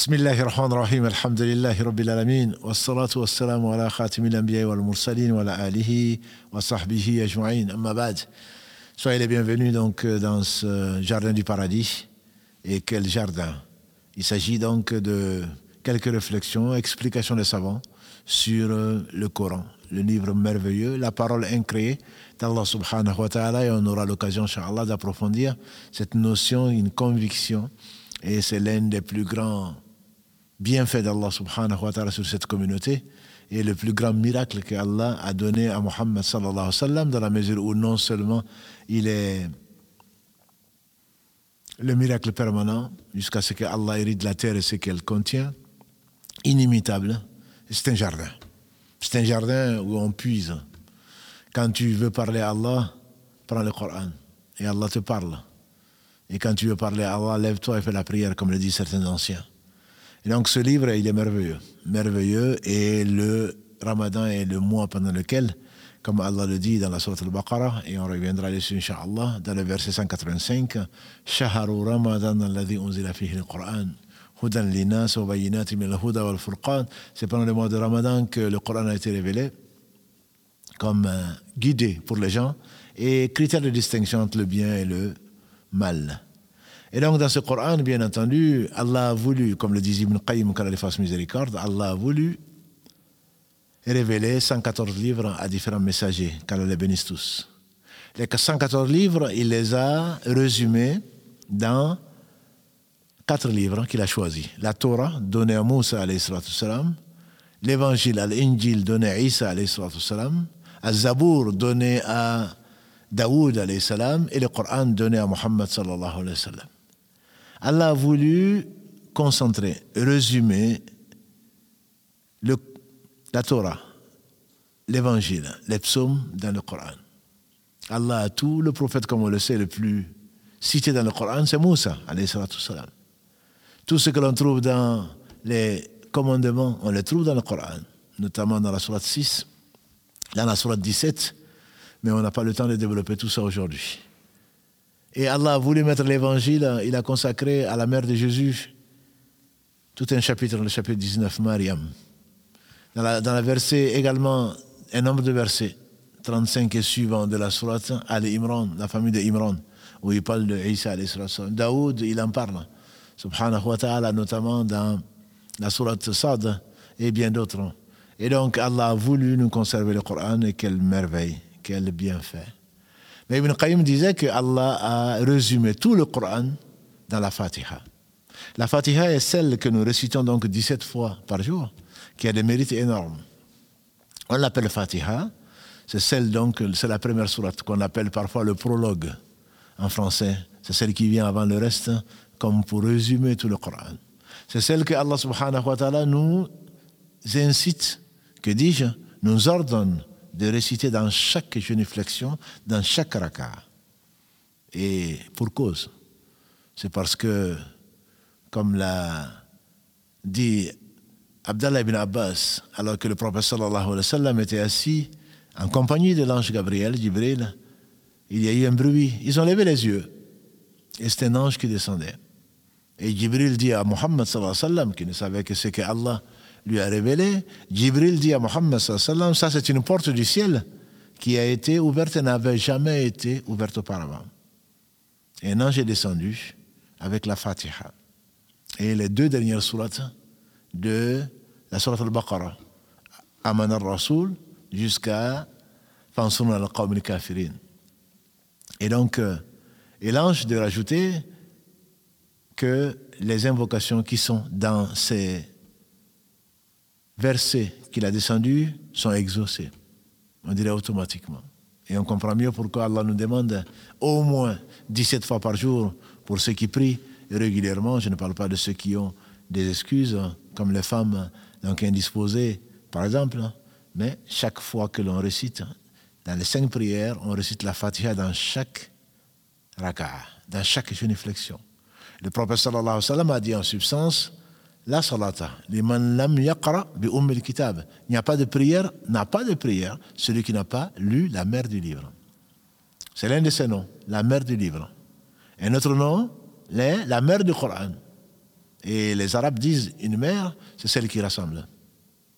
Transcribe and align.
بسم 0.00 0.13
الله 0.13 0.41
الرحمن 0.41 0.71
الرحيم 0.71 1.05
الحمد 1.05 1.41
لله 1.41 1.83
رب 1.83 1.99
العالمين 1.99 2.55
والصلاة 2.61 3.09
والسلام 3.15 3.65
على 3.65 3.89
خاتم 3.89 4.25
الأنبياء 4.25 4.65
والمرسلين 4.65 5.31
وعلى 5.31 5.67
آله 5.67 6.17
وصحبه 6.51 7.23
أجمعين 7.23 7.71
أما 7.71 7.93
بعد 7.93 8.19
Soyez 8.95 9.19
les 9.19 9.27
bienvenus 9.27 9.73
donc 9.73 10.05
dans 10.05 10.43
ce 10.43 11.01
jardin 11.01 11.33
du 11.33 11.43
paradis. 11.43 12.07
Et 12.63 12.79
quel 12.79 13.05
jardin 13.05 13.53
Il 14.15 14.23
s'agit 14.23 14.59
donc 14.59 14.93
de 14.93 15.43
quelques 15.83 16.05
réflexions, 16.05 16.73
explications 16.73 17.35
des 17.35 17.43
savants 17.43 17.81
sur 18.25 18.69
le 18.69 19.27
Coran, 19.27 19.65
le 19.91 20.03
livre 20.03 20.33
merveilleux, 20.33 20.95
la 20.95 21.11
parole 21.11 21.43
incréée 21.43 21.97
d'Allah 22.39 22.63
subhanahu 22.63 23.19
wa 23.19 23.27
ta'ala. 23.27 23.65
Et 23.65 23.71
on 23.71 23.85
aura 23.85 24.05
l'occasion, 24.05 24.43
inshallah, 24.43 24.85
d'approfondir 24.85 25.57
cette 25.91 26.15
notion, 26.15 26.69
une 26.69 26.91
conviction. 26.91 27.69
Et 28.23 28.41
c'est 28.41 28.59
l'un 28.59 28.81
des 28.81 29.01
plus 29.01 29.23
grands 29.23 29.73
bienfaits 30.61 31.01
d'Allah 31.01 31.31
subhanahu 31.31 31.81
wa 31.81 31.91
ta'ala 31.91 32.11
sur 32.11 32.25
cette 32.25 32.45
communauté 32.45 33.03
et 33.49 33.63
le 33.63 33.73
plus 33.73 33.93
grand 33.93 34.13
miracle 34.13 34.61
que 34.61 34.75
Allah 34.75 35.17
a 35.21 35.33
donné 35.33 35.67
à 35.69 35.81
Muhammad 35.81 36.23
sallallahu 36.23 36.71
sallam 36.71 37.09
dans 37.09 37.19
la 37.19 37.31
mesure 37.31 37.63
où 37.63 37.73
non 37.73 37.97
seulement 37.97 38.43
il 38.87 39.07
est 39.07 39.49
le 41.79 41.95
miracle 41.95 42.31
permanent 42.31 42.91
jusqu'à 43.15 43.41
ce 43.41 43.53
que 43.53 43.65
Allah 43.65 43.97
hérite 43.97 44.23
la 44.23 44.35
terre 44.35 44.55
et 44.55 44.61
ce 44.61 44.75
qu'elle 44.75 45.01
contient, 45.01 45.51
inimitable, 46.43 47.19
c'est 47.69 47.89
un 47.89 47.95
jardin. 47.95 48.29
C'est 48.99 49.19
un 49.19 49.23
jardin 49.23 49.79
où 49.79 49.97
on 49.97 50.11
puise. 50.11 50.55
Quand 51.55 51.71
tu 51.71 51.93
veux 51.93 52.11
parler 52.11 52.39
à 52.39 52.51
Allah, 52.51 52.93
prends 53.47 53.63
le 53.63 53.71
Coran 53.71 54.09
et 54.59 54.67
Allah 54.67 54.87
te 54.89 54.99
parle. 54.99 55.39
Et 56.29 56.37
quand 56.37 56.53
tu 56.53 56.67
veux 56.67 56.75
parler 56.75 57.03
à 57.03 57.15
Allah, 57.15 57.39
lève-toi 57.39 57.79
et 57.79 57.81
fais 57.81 57.91
la 57.91 58.03
prière, 58.03 58.35
comme 58.35 58.51
le 58.51 58.59
disent 58.59 58.75
certains 58.75 59.03
anciens. 59.07 59.43
Et 60.25 60.29
donc 60.29 60.47
ce 60.47 60.59
livre, 60.59 60.89
il 60.89 61.07
est 61.07 61.13
merveilleux. 61.13 61.57
Merveilleux. 61.85 62.57
Et 62.67 63.03
le 63.03 63.55
Ramadan 63.81 64.25
est 64.25 64.45
le 64.45 64.59
mois 64.59 64.87
pendant 64.87 65.11
lequel, 65.11 65.55
comme 66.03 66.21
Allah 66.21 66.45
le 66.45 66.59
dit 66.59 66.79
dans 66.79 66.89
la 66.89 66.99
Sourate 66.99 67.23
al-Baqarah, 67.23 67.81
et 67.87 67.97
on 67.97 68.05
reviendra 68.05 68.51
dessus, 68.51 68.77
Inch'Allah, 68.77 69.39
dans 69.43 69.53
le 69.53 69.63
verset 69.63 69.91
185, 69.91 70.77
Shaharu 71.25 71.83
Ramadan 71.87 72.39
alladhi 72.41 72.77
unzila 72.77 73.13
fihi 73.13 73.37
al-Qur'an. 73.37 73.87
C'est 77.13 77.27
pendant 77.27 77.45
le 77.45 77.53
mois 77.53 77.69
de 77.69 77.75
Ramadan 77.77 78.25
que 78.25 78.39
le 78.39 78.59
Coran 78.59 78.87
a 78.87 78.95
été 78.95 79.11
révélé 79.11 79.51
comme 80.79 81.07
guidé 81.55 82.01
pour 82.03 82.17
les 82.17 82.31
gens 82.31 82.55
et 82.95 83.29
critère 83.29 83.61
de 83.61 83.69
distinction 83.69 84.21
entre 84.21 84.39
le 84.39 84.45
bien 84.45 84.77
et 84.77 84.85
le 84.85 85.13
mal. 85.71 86.23
Et 86.93 86.99
donc, 86.99 87.17
dans 87.17 87.29
ce 87.29 87.39
Coran, 87.39 87.77
bien 87.77 88.01
entendu, 88.01 88.67
Allah 88.75 89.09
a 89.09 89.13
voulu, 89.13 89.55
comme 89.55 89.73
le 89.73 89.79
dit 89.79 90.01
Ibn 90.01 90.17
Qayyim, 90.17 90.53
qu'Allah 90.53 90.75
fasse 90.75 90.99
miséricorde, 90.99 91.55
Allah 91.55 91.91
a 91.91 91.95
voulu 91.95 92.37
révéler 93.85 94.41
114 94.41 94.97
livres 94.97 95.35
à 95.39 95.47
différents 95.47 95.79
messagers, 95.79 96.33
qu'Allah 96.45 96.65
les 96.65 96.75
bénisse 96.75 97.05
tous. 97.05 97.47
Les 98.17 98.27
114 98.29 98.91
livres, 98.91 99.31
il 99.33 99.47
les 99.47 99.73
a 99.73 100.19
résumés 100.25 100.99
dans 101.49 101.97
quatre 103.25 103.47
livres 103.47 103.85
qu'il 103.85 104.01
a 104.01 104.05
choisis. 104.05 104.47
La 104.59 104.73
Torah, 104.73 105.13
donnée 105.21 105.55
à 105.55 105.63
Moussa, 105.63 106.05
l'évangile, 107.63 108.15
l'Injil, 108.29 108.83
donné 108.83 109.07
à 109.07 109.17
Isa, 109.17 109.53
Al-Zabour, 110.83 111.53
donné 111.53 112.01
à 112.01 112.49
Daoud, 113.09 113.57
et 113.57 114.39
le 114.39 114.47
Coran, 114.49 114.87
donné 114.87 115.19
à 115.19 115.27
Muhammad, 115.27 115.69
sallallahu 115.69 116.19
alayhi 116.19 116.29
wa 116.29 116.35
sallam. 116.35 116.67
Allah 117.61 117.89
a 117.89 117.93
voulu 117.93 118.67
concentrer, 119.13 119.77
résumer 119.95 120.83
le, 122.41 122.55
la 123.33 123.43
Torah, 123.43 123.79
l'évangile, 124.87 125.47
les 125.67 125.77
psaumes 125.79 126.23
dans 126.33 126.51
le 126.51 126.61
Coran. 126.61 126.91
Allah 127.89 128.19
a 128.19 128.29
tout, 128.29 128.61
le 128.61 128.71
prophète, 128.71 129.05
comme 129.05 129.21
on 129.21 129.29
le 129.29 129.37
sait, 129.37 129.57
le 129.57 129.67
plus 129.67 130.11
cité 130.59 130.91
dans 130.91 131.03
le 131.03 131.11
Coran, 131.11 131.45
c'est 131.45 131.57
Moussa, 131.57 131.97
salam. 132.57 132.85
Tout 133.85 133.99
ce 133.99 134.09
que 134.09 134.19
l'on 134.19 134.33
trouve 134.33 134.61
dans 134.61 135.07
les 135.43 135.87
commandements, 136.11 136.79
on 136.81 136.91
les 136.91 137.03
trouve 137.03 137.25
dans 137.25 137.35
le 137.35 137.41
Coran, 137.41 137.79
notamment 138.17 138.59
dans 138.59 138.71
la 138.71 138.79
Sourate 138.79 139.03
6, 139.03 139.45
dans 140.35 140.45
la 140.45 140.55
Sourate 140.55 140.79
17, 140.79 141.35
mais 142.03 142.11
on 142.11 142.21
n'a 142.21 142.31
pas 142.31 142.43
le 142.43 142.53
temps 142.53 142.67
de 142.67 142.75
développer 142.75 143.17
tout 143.17 143.29
ça 143.29 143.41
aujourd'hui. 143.41 143.99
Et 145.13 145.27
Allah 145.27 145.55
a 145.55 145.57
voulu 145.57 145.83
mettre 145.83 146.03
l'évangile, 146.03 146.81
il 146.85 146.95
a 146.95 147.01
consacré 147.01 147.65
à 147.65 147.75
la 147.75 147.85
mère 147.85 148.03
de 148.03 148.15
Jésus 148.15 148.73
tout 149.93 150.07
un 150.11 150.21
chapitre, 150.21 150.57
le 150.57 150.69
chapitre 150.69 150.97
19, 150.97 151.39
Mariam. 151.39 151.89
Dans 152.95 153.03
la, 153.03 153.21
dans 153.21 153.41
verset 153.43 153.93
également, 153.93 154.53
un 154.93 155.01
nombre 155.01 155.21
de 155.21 155.31
versets, 155.31 155.75
35 156.23 156.73
et 156.75 156.81
suivants 156.81 157.27
de 157.27 157.37
la 157.37 157.49
sourate 157.49 157.91
Al-Imran, 158.07 158.69
la 158.77 158.87
famille 158.87 159.11
de 159.11 159.19
Imran, 159.19 159.55
où 160.01 160.11
il 160.11 160.21
parle 160.21 160.47
de 160.47 160.57
Isa 160.57 160.95
Daoud, 161.49 162.01
il 162.01 162.21
en 162.21 162.29
parle, 162.29 162.65
subhanahu 163.17 163.65
wa 163.65 163.77
ta'ala, 163.77 164.11
notamment 164.11 164.63
dans 164.63 164.99
la 165.59 165.69
sourate 165.69 166.11
Sad 166.11 166.61
et 166.97 167.11
bien 167.11 167.31
d'autres. 167.31 167.73
Et 168.17 168.29
donc 168.29 168.57
Allah 168.57 168.89
a 168.89 168.93
voulu 168.93 169.37
nous 169.37 169.49
conserver 169.49 169.93
le 169.93 170.01
Coran 170.01 170.41
et 170.41 170.53
quelle 170.53 170.77
merveille, 170.77 171.37
quel 171.63 171.91
bienfait. 171.91 172.45
Mais 173.31 173.37
Ibn 173.37 173.53
Qayyim 173.53 173.81
disait 173.81 174.13
que 174.13 174.25
Allah 174.25 174.77
a 174.81 175.15
résumé 175.23 175.73
tout 175.73 175.95
le 175.95 176.03
Coran 176.03 176.47
dans 177.07 177.19
la 177.21 177.31
Fatiha. 177.31 177.81
La 178.57 178.67
Fatiha 178.67 179.09
est 179.13 179.21
celle 179.21 179.57
que 179.57 179.69
nous 179.69 179.85
récitons 179.85 180.21
donc 180.21 180.47
17 180.47 180.83
fois 180.83 181.17
par 181.27 181.41
jour, 181.41 181.71
qui 182.17 182.27
a 182.27 182.33
des 182.33 182.43
mérites 182.43 182.73
énormes. 182.73 183.19
On 184.27 184.35
l'appelle 184.35 184.67
Fatiha, 184.67 185.29
c'est 185.87 186.01
celle 186.01 186.29
donc, 186.29 186.61
c'est 186.73 186.89
la 186.89 186.99
première 186.99 187.29
sourate 187.29 187.63
qu'on 187.63 187.79
appelle 187.79 188.11
parfois 188.11 188.43
le 188.43 188.53
prologue 188.53 189.09
en 189.77 189.87
français. 189.87 190.35
C'est 190.61 190.73
celle 190.73 190.93
qui 190.93 191.07
vient 191.07 191.25
avant 191.25 191.45
le 191.45 191.57
reste, 191.57 191.89
comme 192.37 192.65
pour 192.65 192.83
résumer 192.83 193.37
tout 193.37 193.47
le 193.47 193.55
Coran. 193.55 193.95
C'est 194.49 194.59
celle 194.59 194.83
que 194.83 194.93
Allah 194.93 195.15
subhanahu 195.15 195.63
wa 195.63 195.77
ta'ala 195.77 196.05
nous 196.05 196.49
incite, 197.33 198.01
que 198.41 198.51
dis-je, 198.51 198.87
nous 199.23 199.47
ordonne 199.47 200.03
de 200.33 200.47
réciter 200.47 200.89
dans 200.89 201.09
chaque 201.09 201.57
génuflexion, 201.57 202.37
dans 202.65 202.81
chaque 202.81 203.13
raka. 203.13 203.51
Et 204.73 205.17
pour 205.35 205.53
cause. 205.53 205.89
C'est 206.75 206.89
parce 206.89 207.15
que, 207.15 207.55
comme 208.49 208.75
l'a 208.75 209.29
dit 210.23 210.69
Abdallah 211.43 211.81
ibn 211.81 211.95
Abbas, 211.95 212.61
alors 212.75 212.97
que 212.97 213.07
le 213.07 213.15
prophète 213.15 213.41
sallallahu 213.41 213.75
alayhi 213.75 213.95
wa 213.95 214.03
sallam 214.03 214.39
était 214.39 214.59
assis 214.59 215.09
en 215.57 215.67
compagnie 215.67 216.15
de 216.15 216.23
l'ange 216.23 216.51
Gabriel, 216.51 216.95
Jibril, 216.95 217.55
il 218.29 218.43
y 218.43 218.47
a 218.47 218.53
eu 218.53 218.65
un 218.65 218.71
bruit. 218.71 219.13
Ils 219.23 219.39
ont 219.39 219.45
levé 219.45 219.65
les 219.65 219.85
yeux. 219.85 220.09
Et 220.99 221.09
c'était 221.09 221.25
un 221.25 221.35
ange 221.35 221.57
qui 221.57 221.67
descendait. 221.67 222.15
Et 222.97 223.15
Jibril 223.15 223.57
dit 223.57 223.73
à 223.73 223.83
Muhammad 223.83 224.25
sallallahu 224.25 224.51
alayhi 224.51 224.63
wa 224.63 224.69
sallam, 224.69 224.95
qui 224.95 225.05
ne 225.05 225.13
savait 225.13 225.43
que 225.43 225.53
c'est 225.53 225.71
que 225.71 225.81
Allah 225.81 226.23
lui 226.65 226.79
a 226.79 226.87
révélé, 226.87 227.45
Jibril 227.71 228.19
dit 228.19 228.33
à 228.33 228.39
Mohammed 228.39 228.79
ça 228.79 229.49
c'est 229.49 229.69
une 229.69 229.83
porte 229.83 230.09
du 230.09 230.25
ciel 230.25 230.65
qui 231.19 231.37
a 231.37 231.45
été 231.45 231.79
ouverte 231.79 232.15
et 232.15 232.21
n'avait 232.21 232.57
jamais 232.57 233.05
été 233.05 233.41
ouverte 233.47 233.77
auparavant. 233.77 234.23
Et 235.41 235.51
un 235.51 235.61
ange 235.61 235.79
est 235.79 235.85
descendu 235.85 236.55
avec 236.99 237.25
la 237.25 237.35
Fatiha. 237.35 237.93
Et 238.79 238.95
les 238.95 239.09
deux 239.09 239.29
dernières 239.29 239.61
sourates 239.61 240.01
de 240.73 241.21
la 241.71 241.79
sourate 241.79 242.01
al-Baqarah, 242.01 242.57
Aman 243.43 243.71
al-Rasul, 243.71 244.35
jusqu'à 244.71 245.47
Fansun 246.11 246.51
al-Qawm 246.51 246.91
al-Kafirin. 246.93 247.53
Et 248.79 248.89
donc, 248.89 249.19
euh, 249.19 249.37
et 250.01 250.11
l'ange 250.11 250.47
de 250.47 250.57
rajouter 250.57 251.13
que 252.55 252.97
les 253.19 253.45
invocations 253.45 254.01
qui 254.01 254.17
sont 254.17 254.43
dans 254.51 254.93
ces 254.95 255.50
versets 257.17 257.73
qu'il 257.91 258.05
a 258.05 258.11
descendus 258.11 258.73
sont 258.93 259.11
exaucés. 259.11 259.69
On 260.43 260.53
dirait 260.53 260.69
automatiquement. 260.69 261.41
Et 261.87 261.97
on 261.97 262.03
comprend 262.03 262.35
mieux 262.35 262.51
pourquoi 262.51 262.85
Allah 262.85 263.03
nous 263.03 263.13
demande 263.13 263.65
au 263.99 264.23
moins 264.23 264.57
17 264.89 265.25
fois 265.25 265.39
par 265.39 265.55
jour 265.55 265.93
pour 266.25 266.39
ceux 266.39 266.53
qui 266.53 266.67
prient 266.67 266.99
régulièrement. 267.29 267.99
Je 267.99 268.09
ne 268.09 268.15
parle 268.15 268.33
pas 268.33 268.47
de 268.47 268.55
ceux 268.55 268.73
qui 268.73 268.95
ont 268.95 269.13
des 269.49 269.69
excuses, 269.69 270.17
comme 270.55 270.71
les 270.71 270.83
femmes 270.83 271.29
donc 271.61 271.83
indisposées, 271.83 272.61
par 272.89 273.05
exemple. 273.05 273.41
Mais 273.93 274.17
chaque 274.25 274.59
fois 274.59 274.87
que 274.87 275.01
l'on 275.01 275.17
récite, 275.17 275.63
dans 276.23 276.37
les 276.37 276.45
cinq 276.45 276.69
prières, 276.69 277.17
on 277.23 277.31
récite 277.31 277.63
la 277.63 277.73
Fatiha 277.73 278.15
dans 278.15 278.31
chaque 278.31 278.91
raka'a, 279.77 280.21
dans 280.47 280.63
chaque 280.63 280.93
génuflexion. 280.93 281.59
Le 282.21 282.29
prophète 282.29 282.57
sallallahu 282.57 283.01
alayhi 283.09 283.31
a 283.31 283.39
dit 283.39 283.55
en 283.55 283.63
substance 283.63 284.31
la 284.87 285.01
salata, 285.01 285.51
liman 285.69 286.17
lam 286.17 286.37
yaqra 286.39 286.87
bi 286.95 287.07
umm 287.07 287.33
kitab. 287.41 287.85
Il 288.09 288.13
n'y 288.13 288.17
a 288.17 288.23
pas 288.23 288.37
de 288.37 288.45
prière, 288.45 288.91
n'a 289.07 289.25
pas 289.25 289.43
de 289.43 289.53
prière, 289.53 289.97
celui 290.15 290.43
qui 290.43 290.53
n'a 290.53 290.63
pas 290.63 290.91
lu 290.97 291.27
la 291.27 291.45
mère 291.45 291.67
du 291.67 291.79
livre. 291.79 292.11
C'est 293.13 293.29
l'un 293.29 293.41
de 293.41 293.49
ses 293.49 293.67
noms, 293.67 293.87
la 294.07 294.23
mère 294.23 294.43
du 294.43 294.55
livre. 294.55 294.91
Un 295.59 295.73
autre 295.73 295.93
nom, 295.93 296.29
la 296.71 297.21
mère 297.21 297.43
du 297.43 297.53
Coran. 297.53 297.91
Et 298.83 299.13
les 299.13 299.35
Arabes 299.35 299.59
disent 299.59 299.93
une 299.99 300.17
mère, 300.17 300.55
c'est 300.77 300.87
celle 300.87 301.07
qui 301.07 301.21
rassemble. 301.21 301.67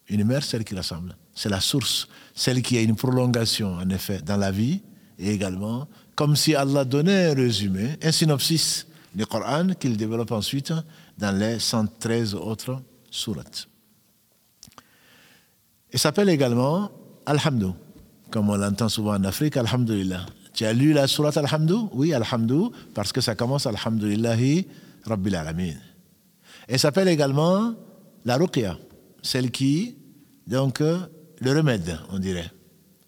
Une 0.10 0.26
mère, 0.26 0.44
celle 0.44 0.66
qui 0.66 0.76
rassemble. 0.76 1.16
C'est 1.34 1.50
la 1.50 1.62
source, 1.62 2.08
celle 2.36 2.62
qui 2.62 2.78
a 2.78 2.82
une 2.82 2.96
prolongation, 2.96 3.76
en 3.76 3.90
effet, 3.90 4.20
dans 4.22 4.36
la 4.38 4.52
vie, 4.52 4.82
et 5.18 5.32
également, 5.32 5.88
comme 6.16 6.36
si 6.36 6.54
Allah 6.54 6.84
donnait 6.84 7.32
un 7.32 7.34
résumé, 7.34 7.98
un 8.02 8.12
synopsis 8.12 8.86
du 9.14 9.26
Coran 9.26 9.70
qu'il 9.80 9.98
développe 9.98 10.32
ensuite 10.32 10.74
dans 11.18 11.38
les 11.38 11.60
113 11.60 12.36
autres 12.36 12.82
sourates. 13.10 13.68
Il 15.92 16.00
s'appelle 16.00 16.30
également 16.30 16.90
Alhamdou, 17.26 17.76
comme 18.32 18.50
on 18.50 18.56
l'entend 18.56 18.90
souvent 18.90 19.14
en 19.16 19.24
Afrique, 19.24 19.58
Alhamdulillah. 19.58 20.26
Tu 20.54 20.66
as 20.66 20.74
lu 20.74 20.94
la 20.94 21.08
sourate 21.08 21.38
Alhamdou? 21.38 21.90
Oui, 21.94 22.14
Alhamdou, 22.14 22.72
parce 22.94 23.12
que 23.12 23.22
ça 23.22 23.36
commence 23.36 23.68
Alhamdulillahi 23.68 24.68
Rabbil 25.06 25.36
Alamin. 25.36 25.74
Elle 26.68 26.80
s'appelle 26.80 27.08
également 27.08 27.76
la 28.26 28.38
ruqya, 28.38 28.78
celle 29.22 29.52
qui, 29.52 29.96
donc, 30.48 30.80
le 30.80 31.52
remède, 31.52 32.00
on 32.10 32.20
dirait. 32.20 32.52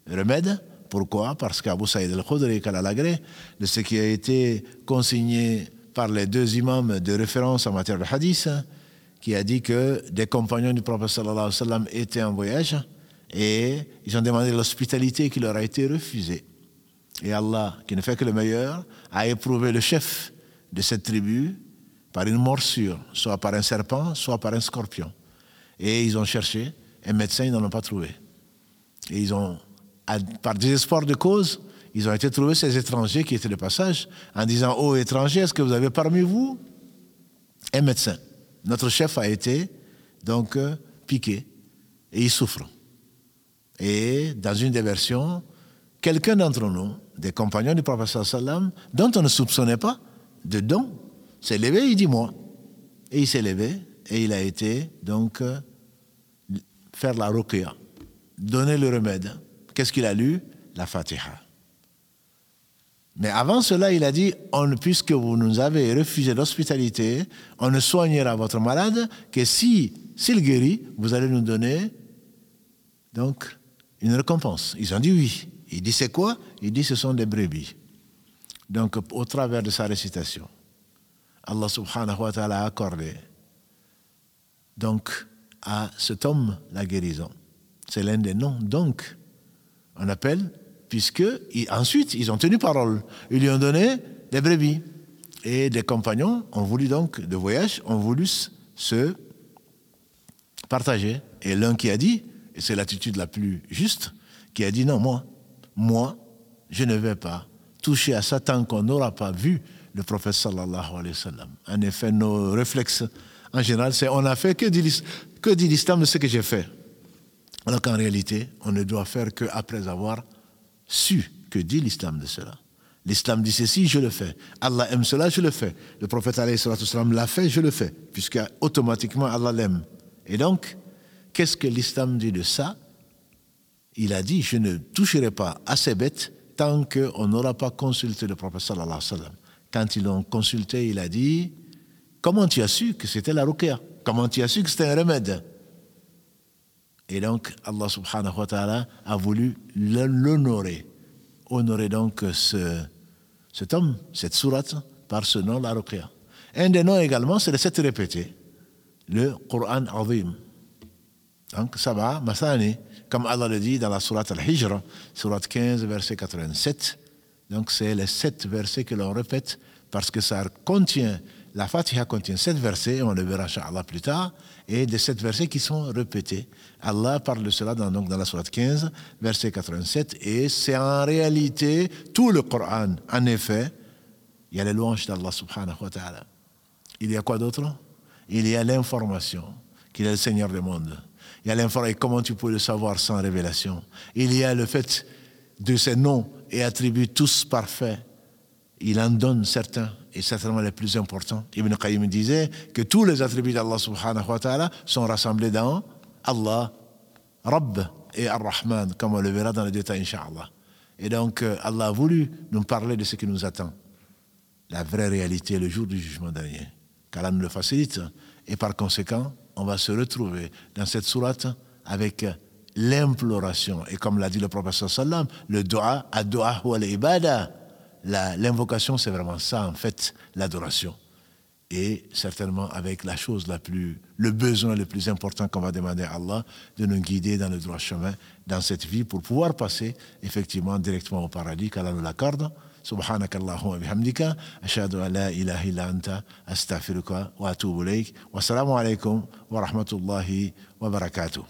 Le 0.06 0.16
remède, 0.16 0.62
pourquoi? 0.88 1.34
Parce 1.34 1.62
qu'Abu 1.62 1.86
Saïd 1.86 2.12
al-Khudri, 2.12 2.60
de 2.60 3.66
ce 3.66 3.80
qui 3.80 3.98
a 3.98 4.06
été 4.06 4.62
consigné 4.84 5.68
par 5.96 6.08
les 6.08 6.26
deux 6.26 6.56
imams 6.58 7.00
de 7.00 7.12
référence 7.14 7.66
en 7.66 7.72
matière 7.72 7.98
de 7.98 8.04
hadith, 8.04 8.50
qui 9.18 9.34
a 9.34 9.42
dit 9.42 9.62
que 9.62 10.04
des 10.10 10.26
compagnons 10.26 10.74
du 10.74 10.82
prophète 10.82 11.08
sallallahu 11.08 11.38
alayhi 11.38 11.46
wa 11.46 11.52
sallam 11.52 11.86
étaient 11.90 12.22
en 12.22 12.34
voyage 12.34 12.76
et 13.30 13.78
ils 14.04 14.14
ont 14.18 14.20
demandé 14.20 14.52
l'hospitalité 14.52 15.30
qui 15.30 15.40
leur 15.40 15.56
a 15.56 15.62
été 15.62 15.86
refusée. 15.86 16.44
Et 17.22 17.32
Allah, 17.32 17.78
qui 17.88 17.96
ne 17.96 18.02
fait 18.02 18.14
que 18.14 18.26
le 18.26 18.34
meilleur, 18.34 18.84
a 19.10 19.26
éprouvé 19.26 19.72
le 19.72 19.80
chef 19.80 20.34
de 20.70 20.82
cette 20.82 21.02
tribu 21.02 21.58
par 22.12 22.26
une 22.26 22.36
morsure, 22.36 22.98
soit 23.14 23.38
par 23.38 23.54
un 23.54 23.62
serpent, 23.62 24.14
soit 24.14 24.38
par 24.38 24.52
un 24.52 24.60
scorpion. 24.60 25.10
Et 25.80 26.04
ils 26.04 26.18
ont 26.18 26.26
cherché 26.26 26.74
un 27.06 27.14
médecin, 27.14 27.44
ils 27.44 27.52
n'en 27.52 27.64
ont 27.64 27.70
pas 27.70 27.80
trouvé. 27.80 28.10
Et 29.10 29.18
ils 29.18 29.32
ont, 29.32 29.58
par 30.42 30.52
désespoir 30.52 31.06
de 31.06 31.14
cause, 31.14 31.58
ils 31.96 32.06
ont 32.10 32.12
été 32.12 32.30
trouver 32.30 32.54
ces 32.54 32.76
étrangers 32.76 33.24
qui 33.24 33.36
étaient 33.36 33.48
de 33.48 33.56
passage 33.56 34.06
en 34.34 34.44
disant 34.44 34.74
Ô 34.74 34.90
oh, 34.90 34.96
étrangers, 34.96 35.40
est-ce 35.40 35.54
que 35.54 35.62
vous 35.62 35.72
avez 35.72 35.88
parmi 35.88 36.20
vous 36.20 36.58
un 37.72 37.80
médecin? 37.80 38.18
Notre 38.66 38.90
chef 38.90 39.16
a 39.16 39.26
été 39.26 39.70
donc 40.22 40.56
euh, 40.56 40.76
piqué 41.06 41.46
et 42.12 42.22
il 42.22 42.28
souffre. 42.28 42.68
Et 43.80 44.34
dans 44.34 44.52
une 44.52 44.72
des 44.72 44.82
versions, 44.82 45.42
quelqu'un 46.02 46.36
d'entre 46.36 46.68
nous, 46.68 46.92
des 47.16 47.32
compagnons 47.32 47.72
du 47.72 47.82
prophète 47.82 48.22
sallam, 48.24 48.72
dont 48.92 49.10
on 49.16 49.22
ne 49.22 49.28
soupçonnait 49.28 49.78
pas 49.78 49.98
de 50.44 50.60
don, 50.60 50.92
s'est 51.40 51.56
levé, 51.56 51.88
il 51.88 51.96
dit 51.96 52.06
moi. 52.06 52.34
Et 53.10 53.20
il 53.20 53.26
s'est 53.26 53.40
levé 53.40 53.80
et 54.10 54.22
il 54.22 54.34
a 54.34 54.42
été 54.42 54.90
donc 55.02 55.40
euh, 55.40 55.58
faire 56.92 57.14
la 57.14 57.28
ruqya, 57.28 57.72
donner 58.36 58.76
le 58.76 58.90
remède. 58.90 59.32
Qu'est-ce 59.72 59.94
qu'il 59.94 60.04
a 60.04 60.12
lu? 60.12 60.42
La 60.74 60.84
Fatiha. 60.84 61.45
Mais 63.18 63.28
avant 63.28 63.62
cela, 63.62 63.92
il 63.92 64.04
a 64.04 64.12
dit, 64.12 64.34
on, 64.52 64.76
puisque 64.76 65.12
vous 65.12 65.36
nous 65.36 65.58
avez 65.58 65.94
refusé 65.94 66.34
l'hospitalité, 66.34 67.24
on 67.58 67.70
ne 67.70 67.80
soignera 67.80 68.36
votre 68.36 68.60
malade 68.60 69.08
que 69.32 69.44
si, 69.44 69.94
s'il 70.16 70.42
guérit, 70.42 70.82
vous 70.98 71.14
allez 71.14 71.28
nous 71.28 71.40
donner 71.40 71.90
donc 73.14 73.58
une 74.02 74.14
récompense. 74.14 74.76
Ils 74.78 74.94
ont 74.94 75.00
dit 75.00 75.12
oui. 75.12 75.48
Il 75.70 75.82
dit 75.82 75.92
c'est 75.92 76.10
quoi? 76.10 76.36
Il 76.60 76.72
dit 76.72 76.84
ce 76.84 76.94
sont 76.94 77.14
des 77.14 77.26
brebis. 77.26 77.74
Donc 78.68 78.96
au 79.12 79.24
travers 79.24 79.62
de 79.62 79.70
sa 79.70 79.86
récitation, 79.86 80.48
Allah 81.44 81.68
subhanahu 81.68 82.20
wa 82.20 82.32
ta'ala 82.32 82.62
a 82.62 82.66
accordé 82.66 83.14
donc 84.76 85.26
à 85.62 85.90
cet 85.96 86.24
homme 86.24 86.58
la 86.72 86.84
guérison. 86.84 87.30
C'est 87.88 88.02
l'un 88.02 88.18
des 88.18 88.34
noms. 88.34 88.58
Donc, 88.60 89.16
on 89.96 90.08
appelle, 90.08 90.50
puisque 90.88 91.24
ensuite 91.70 92.14
ils 92.14 92.30
ont 92.30 92.38
tenu 92.38 92.58
parole. 92.58 93.02
Ils 93.30 93.40
lui 93.40 93.50
ont 93.50 93.58
donné 93.58 93.96
des 94.30 94.40
brebis. 94.40 94.80
Et 95.44 95.70
des 95.70 95.82
compagnons 95.82 96.44
ont 96.50 96.64
voulu 96.64 96.88
donc, 96.88 97.20
de 97.20 97.36
voyage, 97.36 97.80
ont 97.84 97.98
voulu 97.98 98.26
se 98.74 99.14
partager. 100.68 101.20
Et 101.42 101.54
l'un 101.54 101.76
qui 101.76 101.88
a 101.88 101.96
dit, 101.96 102.24
et 102.54 102.60
c'est 102.60 102.74
l'attitude 102.74 103.16
la 103.16 103.28
plus 103.28 103.62
juste, 103.70 104.12
qui 104.54 104.64
a 104.64 104.72
dit 104.72 104.84
non, 104.84 104.98
moi, 104.98 105.24
moi, 105.76 106.16
je 106.68 106.82
ne 106.82 106.96
vais 106.96 107.14
pas 107.14 107.46
toucher 107.80 108.14
à 108.14 108.22
ça 108.22 108.40
tant 108.40 108.64
qu'on 108.64 108.82
n'aura 108.82 109.14
pas 109.14 109.30
vu 109.30 109.62
le 109.94 110.02
prophète 110.02 110.32
sallallahu 110.32 110.90
alayhi 110.94 111.10
wa 111.10 111.14
sallam. 111.14 111.48
En 111.68 111.80
effet, 111.80 112.10
nos 112.10 112.50
réflexes, 112.50 113.04
en 113.52 113.62
général, 113.62 113.94
c'est 113.94 114.08
on 114.08 114.24
a 114.24 114.34
fait 114.34 114.56
que 114.56 114.66
dit 114.66 115.68
l'islam 115.68 116.00
de 116.00 116.06
ce 116.06 116.18
que 116.18 116.26
j'ai 116.26 116.42
fait. 116.42 116.68
Alors 117.66 117.80
qu'en 117.80 117.96
réalité, 117.96 118.48
on 118.62 118.72
ne 118.72 118.82
doit 118.82 119.04
faire 119.04 119.32
qu'après 119.32 119.86
avoir 119.86 120.24
su 120.86 121.22
que 121.50 121.58
dit 121.58 121.80
l'islam 121.80 122.18
de 122.18 122.26
cela. 122.26 122.58
L'islam 123.04 123.42
dit 123.42 123.52
ceci, 123.52 123.86
je 123.86 124.00
le 124.00 124.10
fais. 124.10 124.36
Allah 124.60 124.90
aime 124.90 125.04
cela, 125.04 125.28
je 125.28 125.40
le 125.40 125.50
fais. 125.50 125.74
Le 126.00 126.08
prophète 126.08 126.38
l'a 126.38 127.26
fait, 127.26 127.48
je 127.48 127.60
le 127.60 127.70
fais. 127.70 127.94
Puisque 128.12 128.38
automatiquement 128.60 129.26
Allah 129.26 129.52
l'aime. 129.52 129.84
Et 130.26 130.36
donc, 130.36 130.76
qu'est-ce 131.32 131.56
que 131.56 131.68
l'islam 131.68 132.18
dit 132.18 132.32
de 132.32 132.42
ça? 132.42 132.76
Il 133.94 134.12
a 134.12 134.22
dit, 134.22 134.42
je 134.42 134.56
ne 134.56 134.76
toucherai 134.76 135.30
pas 135.30 135.60
à 135.66 135.76
ces 135.76 135.94
bêtes 135.94 136.32
tant 136.56 136.84
qu'on 136.84 137.28
n'aura 137.28 137.54
pas 137.54 137.70
consulté 137.70 138.26
le 138.26 138.34
prophète 138.34 138.60
sallam. 138.60 138.98
Quand 139.72 139.96
ils 139.96 140.02
l'ont 140.02 140.24
consulté, 140.24 140.88
il 140.88 140.98
a 140.98 141.08
dit, 141.08 141.52
comment 142.20 142.48
tu 142.48 142.60
as 142.60 142.68
su 142.68 142.94
que 142.94 143.06
c'était 143.06 143.32
la 143.32 143.44
ruqya? 143.44 143.80
Comment 144.04 144.28
tu 144.28 144.42
as 144.42 144.48
su 144.48 144.62
que 144.64 144.70
c'était 144.70 144.88
un 144.88 144.96
remède? 144.96 145.44
Et 147.08 147.20
donc, 147.20 147.54
Allah 147.64 147.88
subhanahu 147.88 148.36
wa 148.36 148.46
ta'ala 148.46 148.86
a 149.04 149.16
voulu 149.16 149.56
l'honorer. 149.76 150.86
Honorer 151.50 151.88
donc 151.88 152.24
ce, 152.32 152.82
cet 153.52 153.74
homme, 153.74 153.96
cette 154.12 154.34
sourate, 154.34 154.74
par 155.08 155.24
ce 155.24 155.38
nom, 155.38 155.60
la 155.60 155.72
ruqya. 155.72 156.10
Un 156.54 156.70
des 156.70 156.82
noms 156.82 156.98
également, 156.98 157.38
c'est 157.38 157.52
le 157.52 157.58
sept 157.58 157.76
répété, 157.78 158.34
le 159.08 159.34
Coran 159.48 159.86
Azim. 159.86 160.34
Donc, 161.56 161.76
ça 161.76 161.94
va, 161.94 162.20
Masani 162.20 162.76
comme 163.08 163.26
Allah 163.26 163.48
le 163.48 163.60
dit 163.60 163.78
dans 163.78 163.88
la 163.88 164.00
sourate 164.00 164.32
Al-Hijr, 164.32 164.80
sourate 165.14 165.46
15, 165.46 165.84
verset 165.84 166.16
87. 166.16 166.98
Donc 167.50 167.70
c'est 167.70 167.94
les 167.94 168.06
sept 168.06 168.46
versets 168.46 168.84
que 168.84 168.94
l'on 168.94 169.12
répète 169.12 169.58
parce 169.90 170.10
que 170.10 170.20
ça 170.20 170.44
contient, 170.64 171.20
la 171.56 171.66
Fatiha 171.66 172.04
contient 172.04 172.36
sept 172.36 172.56
versets, 172.56 173.02
on 173.02 173.12
le 173.12 173.22
verra 173.22 173.48
plus 173.82 174.00
tard, 174.00 174.32
et 174.68 174.86
des 174.86 174.98
sept 174.98 175.20
versets 175.20 175.48
qui 175.48 175.58
sont 175.58 175.84
répétés. 175.84 176.48
Allah 176.80 177.18
parle 177.18 177.42
de 177.42 177.50
cela 177.50 177.74
dans, 177.74 177.90
donc 177.90 178.08
dans 178.08 178.16
la 178.16 178.24
sourate 178.24 178.50
15, 178.50 178.92
verset 179.20 179.50
87, 179.50 180.18
et 180.20 180.48
c'est 180.48 180.76
en 180.76 181.04
réalité 181.04 181.88
tout 182.14 182.30
le 182.30 182.42
Coran. 182.42 182.94
En 183.12 183.26
effet, 183.26 183.72
il 184.52 184.58
y 184.58 184.60
a 184.60 184.64
les 184.64 184.72
louanges 184.72 185.06
d'Allah 185.06 185.32
subhanahu 185.32 185.76
wa 185.80 185.90
ta'ala. 185.90 186.24
Il 187.00 187.10
y 187.10 187.16
a 187.16 187.22
quoi 187.22 187.38
d'autre? 187.38 187.74
Il 188.28 188.46
y 188.46 188.54
a 188.54 188.62
l'information 188.62 189.44
qu'il 189.92 190.06
est 190.06 190.10
le 190.10 190.16
Seigneur 190.16 190.48
du 190.48 190.60
monde 190.60 190.96
il 191.46 191.50
y 191.50 191.52
a 191.52 191.54
l'information. 191.54 191.92
Et 191.92 191.98
comment 191.98 192.22
tu 192.22 192.34
peux 192.34 192.50
le 192.50 192.58
savoir 192.58 192.98
sans 192.98 193.22
révélation? 193.22 193.80
Il 194.16 194.34
y 194.34 194.42
a 194.42 194.52
le 194.52 194.66
fait 194.66 195.06
de 195.60 195.76
ces 195.76 195.94
noms 195.94 196.28
et 196.50 196.64
attributs 196.64 197.08
tous 197.08 197.44
parfaits. 197.44 198.00
Il 198.80 198.98
en 198.98 199.10
donne 199.10 199.44
certains, 199.44 199.92
et 200.16 200.22
certainement 200.22 200.60
les 200.60 200.72
plus 200.72 200.96
importants. 200.96 201.44
Ibn 201.54 201.74
Qayyim 201.76 202.06
disait 202.06 202.50
que 202.72 202.82
tous 202.82 203.04
les 203.04 203.20
attributs 203.20 203.52
d'Allah 203.52 203.78
subhanahu 203.78 204.26
wa 204.26 204.38
ta'ala 204.38 204.70
sont 204.86 205.06
rassemblés 205.06 205.50
dans 205.50 205.82
Allah, 206.24 206.72
Rabb 207.44 207.86
et 208.14 208.26
Ar-Rahman, 208.26 208.94
comme 208.94 209.14
on 209.14 209.20
le 209.20 209.30
verra 209.30 209.52
dans 209.52 209.64
le 209.64 209.70
détail, 209.70 210.00
Inch'Allah. 210.00 210.48
Et 210.98 211.10
donc, 211.10 211.42
euh, 211.42 211.56
Allah 211.62 211.88
a 211.88 211.90
voulu 211.90 212.30
nous 212.50 212.62
parler 212.62 212.96
de 212.96 213.04
ce 213.04 213.16
qui 213.16 213.26
nous 213.26 213.44
attend. 213.44 213.72
La 214.70 214.82
vraie 214.82 215.08
réalité, 215.08 215.58
le 215.58 215.68
jour 215.68 215.86
du 215.86 215.98
jugement 215.98 216.32
dernier. 216.32 216.66
Qu'Allah 217.10 217.30
nous 217.30 217.40
le 217.40 217.50
facilite. 217.50 218.00
Et 218.46 218.56
par 218.56 218.74
conséquent, 218.74 219.34
on 219.54 219.64
va 219.66 219.76
se 219.76 219.92
retrouver 219.92 220.50
dans 220.74 220.86
cette 220.86 221.04
sourate 221.04 221.46
avec 221.84 222.24
l'imploration. 222.74 223.84
Et 223.90 223.96
comme 223.96 224.18
l'a 224.18 224.30
dit 224.30 224.40
le 224.40 224.48
professeur 224.48 224.90
sallam, 224.90 225.26
le 225.48 225.62
dua, 225.62 226.06
ad-dua 226.10 226.62
ou 226.64 226.74
ibada 226.76 227.50
L'invocation, 228.05 228.97
c'est 228.97 229.11
vraiment 229.11 229.37
ça, 229.37 229.67
en 229.67 229.73
fait, 229.73 230.13
l'adoration. 230.35 230.95
Et 231.69 232.03
certainement 232.13 232.67
avec 232.69 233.03
la 233.05 233.15
chose 233.15 233.47
la 233.47 233.57
plus, 233.57 234.01
le 234.17 234.31
besoin 234.31 234.75
le 234.75 234.85
plus 234.85 235.07
important 235.07 235.47
qu'on 235.47 235.61
va 235.61 235.71
demander 235.71 236.03
à 236.03 236.15
Allah, 236.15 236.43
de 236.77 236.85
nous 236.85 236.99
guider 236.99 237.37
dans 237.37 237.47
le 237.47 237.59
droit 237.59 237.77
chemin 237.77 238.13
dans 238.45 238.59
cette 238.59 238.85
vie 238.85 239.05
pour 239.05 239.21
pouvoir 239.21 239.55
passer 239.55 239.95
effectivement 240.21 240.77
directement 240.79 241.23
au 241.23 241.29
paradis, 241.29 241.69
qu'Allah 241.69 241.93
nous 241.93 242.01
l'accorde. 242.01 242.51
سبحانك 242.83 243.35
اللهم 243.35 243.67
وبحمدك 243.67 244.37
أشهد 244.63 244.95
أن 244.95 245.13
لا 245.13 245.29
إله 245.29 245.69
إلا 245.69 245.89
أنت 245.89 246.23
أستغفرك 246.49 247.31
وأتوب 247.39 247.81
إليك 247.81 248.13
والسلام 248.33 248.71
عليكم 248.71 249.25
ورحمة 249.51 249.85
الله 249.93 250.51
وبركاته 250.81 251.43